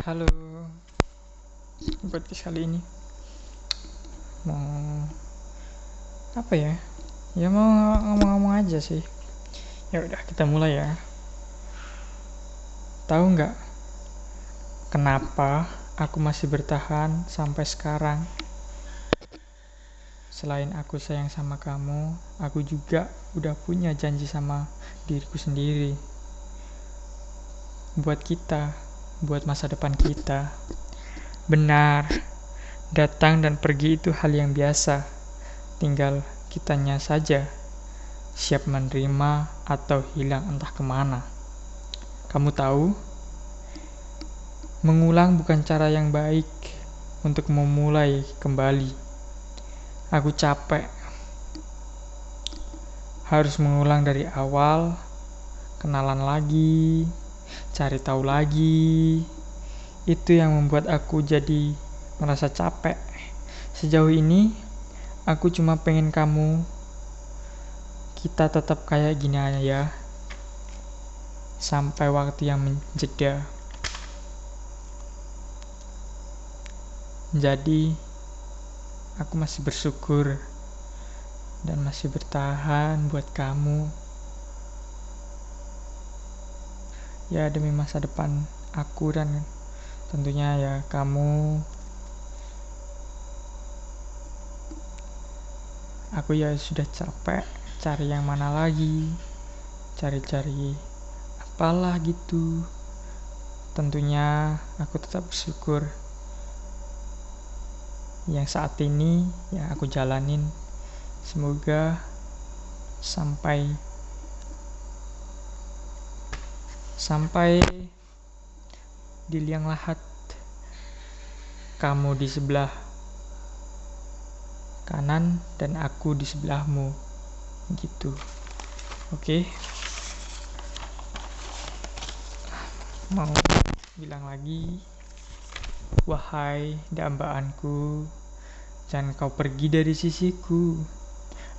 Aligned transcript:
Halo, 0.00 0.24
podcast 2.08 2.48
kali 2.48 2.64
ini 2.64 2.80
mau 4.48 5.04
apa 6.32 6.56
ya? 6.56 6.72
Ya 7.36 7.52
mau 7.52 7.68
ngomong-ngomong 8.00 8.64
aja 8.64 8.80
sih. 8.80 9.04
Ya 9.92 10.00
udah 10.00 10.16
kita 10.24 10.48
mulai 10.48 10.80
ya. 10.80 10.96
Tahu 13.12 13.36
nggak 13.36 13.52
kenapa 14.88 15.68
aku 16.00 16.16
masih 16.16 16.48
bertahan 16.48 17.28
sampai 17.28 17.68
sekarang? 17.68 18.24
Selain 20.32 20.72
aku 20.80 20.96
sayang 20.96 21.28
sama 21.28 21.60
kamu, 21.60 22.16
aku 22.40 22.64
juga 22.64 23.04
udah 23.36 23.52
punya 23.68 23.92
janji 23.92 24.24
sama 24.24 24.64
diriku 25.04 25.36
sendiri. 25.36 25.92
Buat 28.00 28.24
kita, 28.24 28.88
buat 29.20 29.44
masa 29.44 29.68
depan 29.68 29.92
kita. 29.92 30.48
Benar, 31.44 32.08
datang 32.96 33.44
dan 33.44 33.60
pergi 33.60 34.00
itu 34.00 34.10
hal 34.16 34.32
yang 34.32 34.56
biasa. 34.56 35.04
Tinggal 35.76 36.24
kitanya 36.48 36.96
saja 36.96 37.44
siap 38.32 38.64
menerima 38.64 39.48
atau 39.68 40.00
hilang 40.16 40.48
entah 40.48 40.72
ke 40.72 40.80
mana. 40.80 41.20
Kamu 42.32 42.48
tahu, 42.56 42.96
mengulang 44.80 45.36
bukan 45.36 45.60
cara 45.60 45.92
yang 45.92 46.08
baik 46.08 46.48
untuk 47.20 47.52
memulai 47.52 48.24
kembali. 48.40 48.88
Aku 50.08 50.32
capek 50.32 50.88
harus 53.28 53.60
mengulang 53.60 54.02
dari 54.02 54.24
awal, 54.26 54.96
kenalan 55.78 56.24
lagi, 56.24 57.06
cari 57.72 57.98
tahu 58.00 58.26
lagi. 58.26 59.22
Itu 60.08 60.34
yang 60.36 60.56
membuat 60.56 60.88
aku 60.90 61.22
jadi 61.22 61.72
merasa 62.20 62.48
capek. 62.52 62.96
Sejauh 63.76 64.12
ini, 64.12 64.52
aku 65.24 65.48
cuma 65.48 65.80
pengen 65.80 66.12
kamu 66.12 66.60
kita 68.20 68.52
tetap 68.52 68.84
kayak 68.84 69.16
gini 69.16 69.40
aja 69.40 69.60
ya. 69.60 69.82
Sampai 71.56 72.12
waktu 72.12 72.52
yang 72.52 72.60
menjeda. 72.60 73.44
Jadi, 77.30 77.94
aku 79.16 79.38
masih 79.38 79.62
bersyukur 79.62 80.36
dan 81.64 81.78
masih 81.84 82.10
bertahan 82.10 83.08
buat 83.08 83.28
kamu. 83.36 83.99
Ya 87.30 87.46
demi 87.46 87.70
masa 87.70 88.02
depan 88.02 88.42
aku 88.74 89.14
dan 89.14 89.46
tentunya 90.10 90.58
ya 90.58 90.74
kamu. 90.90 91.62
Aku 96.18 96.34
ya 96.34 96.58
sudah 96.58 96.84
capek 96.90 97.46
cari 97.78 98.10
yang 98.10 98.26
mana 98.26 98.50
lagi. 98.50 99.06
Cari-cari 99.94 100.74
apalah 101.38 101.94
gitu. 102.02 102.66
Tentunya 103.78 104.58
aku 104.82 104.98
tetap 104.98 105.30
bersyukur 105.30 105.86
yang 108.28 108.44
saat 108.44 108.76
ini 108.78 109.26
ya 109.50 109.72
aku 109.72 109.88
jalanin 109.88 110.44
semoga 111.24 111.98
sampai 113.00 113.74
sampai 117.00 117.64
di 119.32 119.38
liang 119.40 119.64
lahat 119.64 119.96
kamu 121.80 122.12
di 122.20 122.28
sebelah 122.28 122.68
kanan 124.84 125.40
dan 125.56 125.80
aku 125.80 126.12
di 126.12 126.28
sebelahmu 126.28 126.92
gitu 127.80 128.12
oke 129.16 129.24
okay. 129.24 129.48
mau 133.16 133.32
bilang 133.96 134.28
lagi 134.28 134.76
wahai 136.04 136.76
dambaanku 136.92 138.04
Jangan 138.90 139.14
kau 139.14 139.30
pergi 139.30 139.70
dari 139.70 139.94
sisiku. 139.94 140.74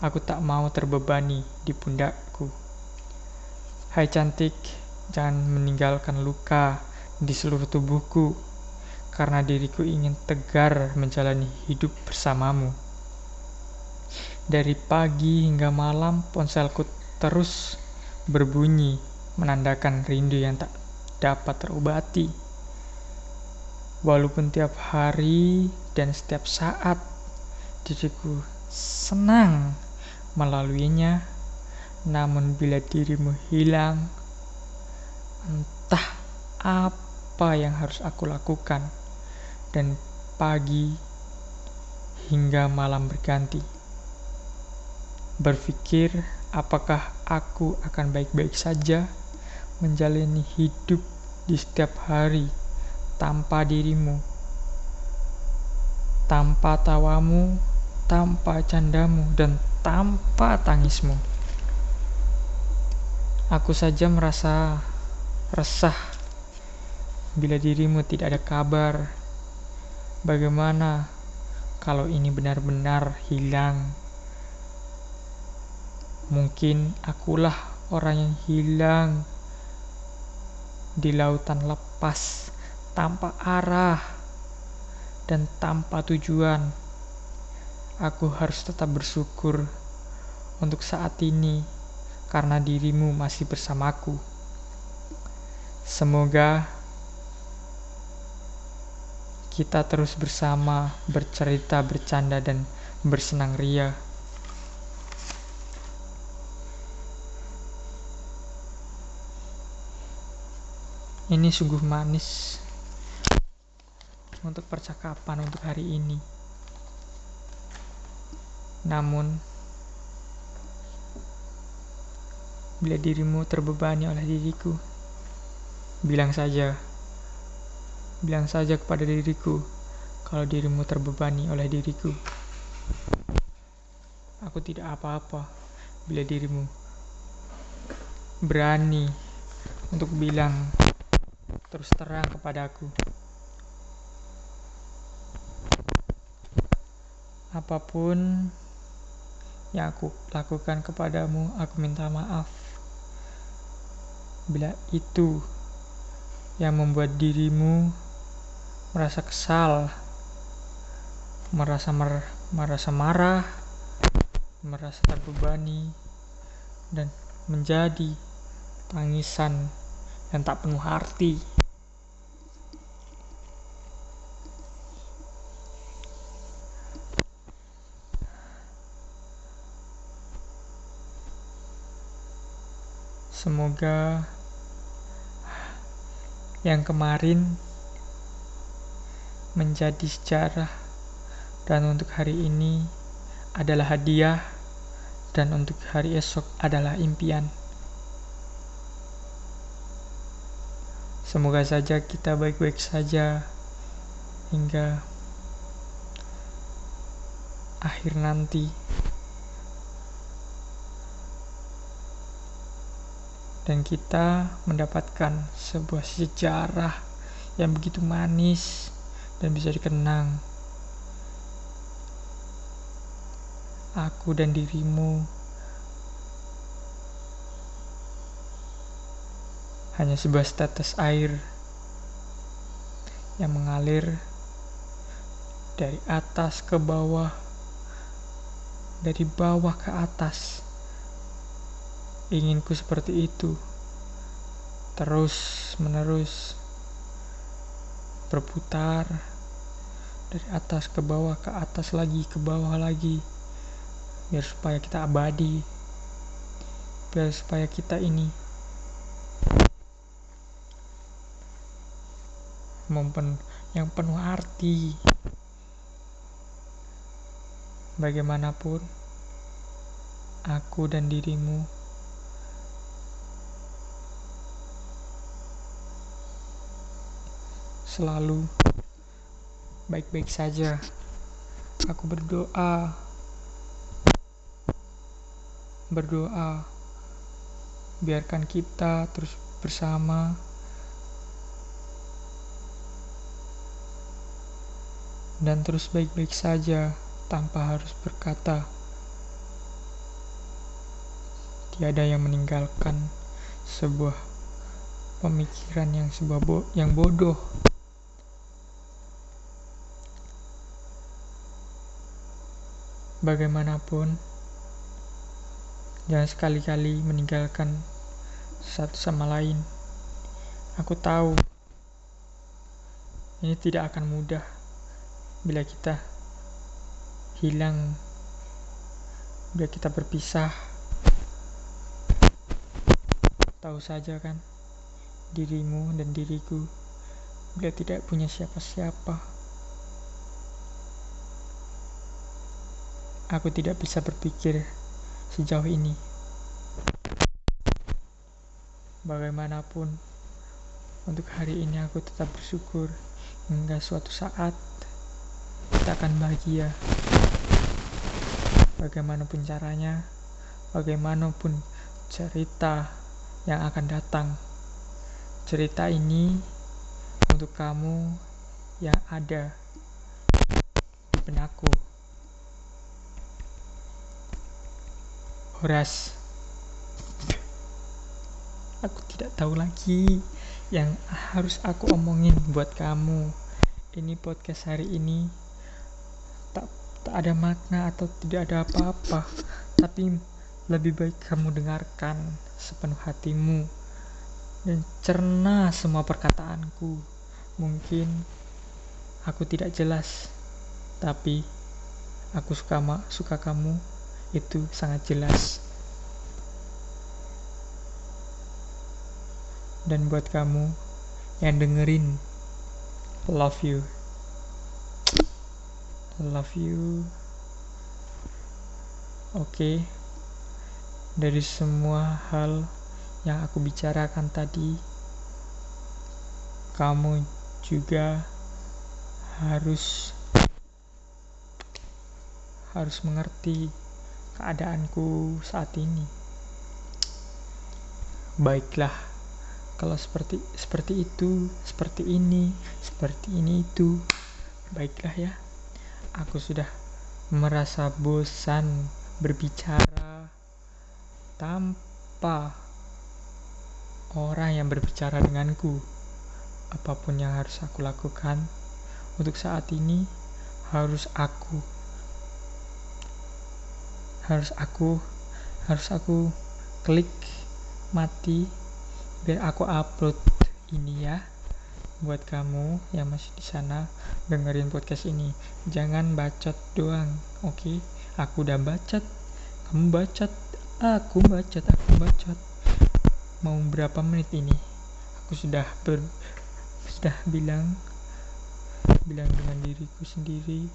Aku 0.04 0.20
tak 0.20 0.44
mau 0.44 0.68
terbebani 0.68 1.40
di 1.64 1.72
pundakku. 1.72 2.52
Hai 3.96 4.12
cantik, 4.12 4.52
jangan 5.12 5.36
meninggalkan 5.52 6.24
luka 6.24 6.80
di 7.20 7.36
seluruh 7.36 7.68
tubuhku, 7.68 8.34
karena 9.12 9.44
diriku 9.44 9.84
ingin 9.84 10.16
tegar 10.26 10.96
menjalani 10.96 11.46
hidup 11.68 11.92
bersamamu. 12.08 12.72
Dari 14.48 14.74
pagi 14.74 15.46
hingga 15.46 15.70
malam, 15.70 16.24
ponselku 16.32 16.88
terus 17.22 17.78
berbunyi, 18.26 18.98
menandakan 19.38 20.08
rindu 20.08 20.40
yang 20.40 20.58
tak 20.58 20.72
dapat 21.22 21.56
terobati. 21.62 22.28
Walaupun 24.02 24.50
tiap 24.50 24.74
hari 24.80 25.70
dan 25.94 26.10
setiap 26.10 26.50
saat 26.50 26.98
diriku 27.86 28.42
senang 28.72 29.78
melaluinya, 30.34 31.22
namun 32.10 32.58
bila 32.58 32.82
dirimu 32.82 33.38
hilang, 33.54 34.10
entah 35.50 36.06
apa 36.62 37.50
yang 37.58 37.74
harus 37.78 38.04
aku 38.06 38.30
lakukan, 38.30 38.86
dan 39.74 39.98
pagi 40.38 40.94
hingga 42.30 42.70
malam 42.70 43.10
berganti. 43.10 43.62
Berpikir, 45.42 46.14
apakah 46.54 47.14
aku 47.26 47.80
akan 47.82 48.14
baik-baik 48.14 48.54
saja 48.54 49.10
menjalani 49.82 50.46
hidup 50.60 51.02
di 51.50 51.58
setiap 51.58 51.98
hari 52.06 52.46
tanpa 53.18 53.66
dirimu, 53.66 54.22
tanpa 56.30 56.78
tawamu 56.78 57.72
tanpa 58.12 58.60
candamu 58.68 59.24
dan 59.40 59.56
tanpa 59.80 60.60
tangismu. 60.60 61.16
Aku 63.48 63.72
saja 63.72 64.12
merasa 64.12 64.84
resah 65.52 65.96
bila 67.36 67.60
dirimu 67.60 68.08
tidak 68.08 68.32
ada 68.32 68.40
kabar. 68.40 68.96
Bagaimana 70.24 71.12
kalau 71.84 72.08
ini 72.08 72.32
benar-benar 72.32 73.20
hilang? 73.28 73.92
Mungkin 76.32 76.96
akulah 77.04 77.56
orang 77.92 78.16
yang 78.16 78.36
hilang 78.48 79.10
di 80.96 81.12
lautan 81.12 81.68
lepas 81.68 82.48
tanpa 82.96 83.36
arah 83.44 84.00
dan 85.28 85.52
tanpa 85.60 86.00
tujuan 86.08 86.72
aku 88.00 88.32
harus 88.32 88.64
tetap 88.64 88.88
bersyukur 88.88 89.68
untuk 90.64 90.80
saat 90.80 91.20
ini 91.20 91.60
karena 92.32 92.56
dirimu 92.64 93.12
masih 93.12 93.44
bersamaku. 93.52 94.31
Semoga 95.92 96.64
kita 99.52 99.84
terus 99.84 100.16
bersama, 100.16 100.88
bercerita, 101.12 101.84
bercanda, 101.84 102.40
dan 102.40 102.64
bersenang 103.04 103.60
ria. 103.60 103.92
Ini 111.28 111.52
sungguh 111.52 111.84
manis 111.84 112.56
untuk 114.48 114.64
percakapan 114.72 115.44
untuk 115.44 115.60
hari 115.68 116.00
ini. 116.00 116.16
Namun, 118.88 119.28
bila 122.80 122.96
dirimu 122.96 123.44
terbebani 123.44 124.08
oleh 124.08 124.24
diriku, 124.24 124.91
bilang 126.02 126.34
saja, 126.34 126.74
bilang 128.26 128.50
saja 128.50 128.74
kepada 128.74 129.06
diriku 129.06 129.62
kalau 130.26 130.50
dirimu 130.50 130.82
terbebani 130.82 131.46
oleh 131.46 131.70
diriku. 131.70 132.10
Aku 134.42 134.58
tidak 134.66 134.98
apa-apa 134.98 135.46
bila 136.10 136.26
dirimu 136.26 136.66
berani 138.42 139.06
untuk 139.94 140.10
bilang 140.18 140.74
terus 141.70 141.94
terang 141.94 142.26
kepadaku. 142.34 142.90
Apa 147.54 147.78
pun 147.78 148.50
yang 149.78 149.94
aku 149.94 150.10
lakukan 150.34 150.82
kepadamu, 150.82 151.54
aku 151.62 151.78
minta 151.78 152.10
maaf. 152.10 152.50
Bila 154.50 154.74
itu 154.90 155.61
yang 156.62 156.78
membuat 156.78 157.18
dirimu 157.18 157.90
merasa 158.94 159.26
kesal, 159.26 159.90
merasa 161.50 161.90
mer 161.90 162.22
merasa 162.54 162.94
marah, 162.94 163.42
merasa 164.62 165.02
terbebani, 165.10 165.90
dan 166.94 167.10
menjadi 167.50 168.14
tangisan 168.94 169.74
yang 170.30 170.46
tak 170.46 170.62
penuh 170.62 170.78
arti. 170.78 171.42
Semoga 183.34 184.30
yang 186.62 186.86
kemarin 186.86 187.58
menjadi 189.58 190.06
sejarah 190.06 190.72
dan 191.66 191.90
untuk 191.90 192.08
hari 192.14 192.38
ini 192.38 192.86
adalah 193.58 193.98
hadiah 193.98 194.40
dan 195.34 195.52
untuk 195.52 195.76
hari 195.92 196.16
esok 196.16 196.46
adalah 196.62 196.96
impian. 197.02 197.50
Semoga 201.26 201.64
saja 201.64 202.04
kita 202.04 202.36
baik-baik 202.36 202.76
saja 202.76 203.48
hingga 204.52 205.00
akhir 207.82 208.20
nanti. 208.20 208.68
Dan 213.62 213.86
kita 213.86 214.50
mendapatkan 214.66 215.46
sebuah 215.54 216.02
sejarah 216.02 216.96
yang 217.62 217.78
begitu 217.78 218.02
manis 218.02 218.90
dan 219.38 219.54
bisa 219.54 219.70
dikenang. 219.70 220.42
Aku 223.92 224.32
dan 224.34 224.56
dirimu 224.56 225.22
hanya 230.00 230.16
sebuah 230.16 230.48
tetes 230.56 230.96
air 230.96 231.38
yang 233.38 233.52
mengalir 233.52 234.18
dari 235.76 236.00
atas 236.08 236.64
ke 236.64 236.80
bawah, 236.80 237.30
dari 239.04 239.28
bawah 239.28 239.76
ke 239.76 239.92
atas 239.92 240.64
Inginku 242.32 242.72
seperti 242.72 243.28
itu, 243.28 243.60
terus 244.96 245.36
menerus 245.84 246.56
berputar 248.32 249.04
dari 250.32 250.48
atas 250.56 250.88
ke 250.88 251.04
bawah, 251.04 251.36
ke 251.36 251.52
atas 251.52 251.92
lagi, 251.92 252.24
ke 252.24 252.40
bawah 252.40 252.80
lagi, 252.80 253.20
biar 254.32 254.48
supaya 254.48 254.80
kita 254.80 255.04
abadi, 255.04 255.60
biar 257.12 257.36
supaya 257.36 257.68
kita 257.68 258.00
ini 258.00 258.32
momen 262.88 263.36
yang 263.76 263.92
penuh 263.92 264.16
arti. 264.16 264.96
Bagaimanapun, 268.00 268.80
aku 270.48 270.88
dan 270.88 271.12
dirimu 271.12 271.81
selalu 277.92 278.48
baik-baik 279.92 280.32
saja. 280.32 280.80
Aku 281.92 282.08
berdoa, 282.08 282.96
berdoa, 285.92 286.64
biarkan 288.00 288.48
kita 288.48 289.12
terus 289.12 289.36
bersama. 289.60 290.40
Dan 295.44 295.60
terus 295.68 295.92
baik-baik 295.92 296.32
saja 296.32 296.96
tanpa 297.28 297.76
harus 297.76 297.92
berkata, 298.08 298.64
tiada 301.76 302.08
yang 302.08 302.24
meninggalkan 302.24 302.96
sebuah 303.68 304.16
pemikiran 305.20 305.90
yang 305.92 306.10
sebuah 306.14 306.40
bo 306.40 306.62
yang 306.78 306.94
bodoh 306.94 307.38
bagaimanapun 313.22 314.18
jangan 316.10 316.26
sekali-kali 316.26 316.98
meninggalkan 317.06 317.70
satu 318.62 318.98
sama 318.98 319.30
lain. 319.30 319.62
Aku 320.82 320.98
tahu 320.98 321.38
ini 323.46 323.54
tidak 323.58 323.94
akan 323.94 324.10
mudah 324.10 324.42
bila 325.46 325.62
kita 325.62 326.02
hilang 327.46 327.94
bila 329.54 329.70
kita 329.70 329.94
berpisah. 329.94 330.50
Tahu 333.62 333.78
saja 333.78 334.18
kan 334.18 334.42
dirimu 335.38 335.94
dan 335.94 336.10
diriku 336.10 336.66
bila 337.54 337.70
tidak 337.70 338.02
punya 338.10 338.26
siapa-siapa 338.26 339.31
Aku 343.32 343.48
tidak 343.48 343.80
bisa 343.80 344.04
berpikir 344.04 344.60
sejauh 345.32 345.64
ini. 345.64 345.96
Bagaimanapun, 349.08 349.88
untuk 351.08 351.24
hari 351.40 351.64
ini 351.64 351.80
aku 351.80 352.04
tetap 352.04 352.28
bersyukur 352.36 352.92
hingga 353.48 353.80
suatu 353.80 354.12
saat 354.12 354.52
kita 355.72 355.96
akan 355.96 356.12
bahagia. 356.20 356.76
Bagaimanapun 358.84 359.48
caranya, 359.48 360.04
bagaimanapun 360.76 361.56
cerita 362.12 362.92
yang 363.48 363.64
akan 363.64 363.86
datang. 363.88 364.28
Cerita 365.48 365.88
ini 365.88 366.36
untuk 367.32 367.56
kamu 367.56 368.12
yang 368.84 369.00
ada 369.08 369.56
di 371.16 371.20
benakku. 371.24 371.91
Horas. 375.62 376.18
Aku 378.82 378.98
tidak 379.14 379.30
tahu 379.38 379.54
lagi 379.54 380.18
yang 380.74 380.90
harus 381.38 381.62
aku 381.62 381.86
omongin 381.94 382.34
buat 382.50 382.74
kamu. 382.74 383.30
Ini 383.94 384.18
podcast 384.18 384.66
hari 384.66 384.90
ini. 384.90 385.30
Tak 386.58 386.66
tak 387.06 387.14
ada 387.14 387.38
makna 387.38 387.94
atau 387.94 388.10
tidak 388.26 388.50
ada 388.50 388.66
apa-apa 388.66 389.22
tapi 389.78 390.10
lebih 390.66 390.98
baik 390.98 391.30
kamu 391.30 391.54
dengarkan 391.54 392.18
sepenuh 392.58 392.98
hatimu 393.06 393.62
dan 394.66 394.82
cerna 395.06 395.70
semua 395.70 396.02
perkataanku. 396.02 396.98
Mungkin 397.62 398.10
aku 399.30 399.46
tidak 399.46 399.78
jelas 399.78 400.26
tapi 400.98 401.46
aku 402.34 402.58
suka 402.58 402.82
suka 403.14 403.38
kamu 403.38 403.91
itu 404.32 404.64
sangat 404.72 405.04
jelas. 405.08 405.60
Dan 409.84 410.08
buat 410.08 410.24
kamu 410.30 410.72
yang 411.42 411.58
dengerin, 411.58 412.16
love 413.28 413.58
you. 413.66 413.82
Love 416.22 416.54
you. 416.54 417.02
Oke. 419.34 419.50
Okay. 419.52 419.76
Dari 421.12 421.44
semua 421.44 422.24
hal 422.32 422.64
yang 423.28 423.44
aku 423.44 423.60
bicarakan 423.60 424.32
tadi, 424.32 424.80
kamu 426.80 427.20
juga 427.66 428.24
harus 429.44 430.16
harus 432.72 433.04
mengerti 433.04 433.81
keadaanku 434.38 435.40
saat 435.44 435.72
ini. 435.76 436.06
Baiklah, 438.40 438.94
kalau 439.76 439.98
seperti 439.98 440.40
seperti 440.56 441.04
itu, 441.04 441.50
seperti 441.66 442.06
ini, 442.06 442.54
seperti 442.80 443.34
ini 443.34 443.66
itu, 443.66 444.00
baiklah 444.72 445.16
ya. 445.18 445.34
Aku 446.16 446.40
sudah 446.40 446.68
merasa 447.32 447.88
bosan 447.96 448.68
berbicara 449.24 450.28
tanpa 451.40 452.54
orang 454.16 454.60
yang 454.60 454.68
berbicara 454.68 455.24
denganku. 455.24 455.80
Apa 456.72 456.96
pun 456.96 457.20
yang 457.20 457.36
harus 457.36 457.60
aku 457.64 457.84
lakukan, 457.84 458.48
untuk 459.20 459.36
saat 459.36 459.68
ini 459.76 460.08
harus 460.72 461.08
aku 461.16 461.60
harus 464.32 464.56
aku 464.56 464.96
harus 465.68 465.92
aku 465.92 466.32
klik 466.88 467.12
mati 467.92 468.48
biar 469.28 469.44
aku 469.44 469.68
upload 469.68 470.16
ini 470.72 471.04
ya 471.04 471.20
buat 472.00 472.24
kamu 472.24 472.80
yang 472.96 473.12
masih 473.12 473.30
di 473.36 473.44
sana 473.44 473.86
dengerin 474.26 474.72
podcast 474.72 475.06
ini. 475.06 475.36
Jangan 475.70 476.16
bacot 476.16 476.56
doang 476.74 477.12
oke? 477.44 477.60
Okay? 477.60 477.78
aku 478.16 478.48
udah 478.48 478.56
bacot 478.56 479.04
kamu 479.70 479.92
bacot 479.92 480.32
aku 480.80 481.20
bacot 481.28 481.66
aku 481.68 481.90
bacot. 482.00 482.40
Mau 483.44 483.60
berapa 483.68 484.00
menit 484.00 484.32
ini? 484.32 484.56
Aku 485.28 485.36
sudah 485.36 485.68
ber 485.84 486.00
sudah 486.88 487.14
bilang 487.28 487.76
bilang 489.06 489.28
dengan 489.28 489.58
diriku 489.60 490.08
sendiri 490.08 490.72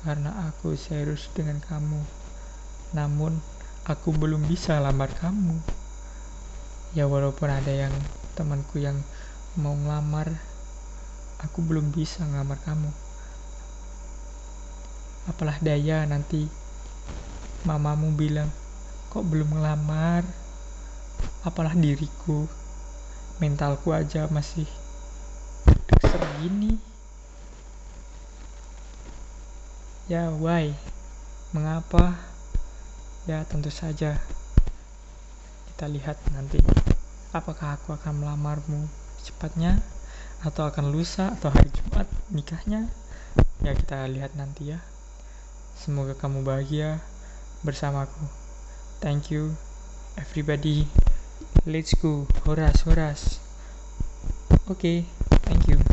karena 0.00 0.48
aku 0.48 0.76
serius 0.76 1.28
dengan 1.36 1.60
kamu. 1.60 2.00
Namun 2.96 3.36
aku 3.84 4.12
belum 4.16 4.48
bisa 4.48 4.80
lamar 4.80 5.12
kamu. 5.20 5.60
Ya 6.96 7.06
walaupun 7.06 7.46
ada 7.52 7.70
yang 7.70 7.92
temanku 8.34 8.82
yang 8.82 8.98
mau 9.58 9.76
ngelamar 9.76 10.30
aku 11.40 11.64
belum 11.64 11.92
bisa 11.92 12.24
ngelamar 12.24 12.60
kamu. 12.64 12.90
Apalah 15.28 15.56
daya 15.60 16.04
nanti 16.08 16.48
mamamu 17.64 18.12
bilang 18.16 18.48
kok 19.12 19.24
belum 19.24 19.56
ngelamar? 19.56 20.24
Apalah 21.44 21.72
diriku 21.76 22.44
mentalku 23.40 23.96
aja 23.96 24.28
masih 24.28 24.68
segini 26.04 26.76
ya 30.10 30.26
why? 30.42 30.74
Mengapa? 31.54 32.18
Ya 33.30 33.46
tentu 33.46 33.70
saja. 33.70 34.18
Kita 35.70 35.86
lihat 35.86 36.18
nanti. 36.34 36.58
Apakah 37.30 37.78
aku 37.78 37.94
akan 37.94 38.18
melamarmu 38.18 38.90
cepatnya 39.22 39.78
atau 40.42 40.66
akan 40.66 40.90
lusa? 40.90 41.30
Atau 41.38 41.54
hari 41.54 41.70
Jumat 41.70 42.10
nikahnya? 42.34 42.90
Ya 43.62 43.70
kita 43.70 44.10
lihat 44.10 44.34
nanti 44.34 44.74
ya. 44.74 44.82
Semoga 45.78 46.18
kamu 46.18 46.42
bahagia 46.42 46.98
bersamaku. 47.62 48.26
Thank 48.98 49.30
you, 49.30 49.54
everybody. 50.18 50.90
Let's 51.62 51.94
go, 51.94 52.26
horas, 52.42 52.82
horas. 52.82 53.38
Oke, 54.66 54.74
okay, 54.74 54.98
thank 55.46 55.70
you. 55.70 55.89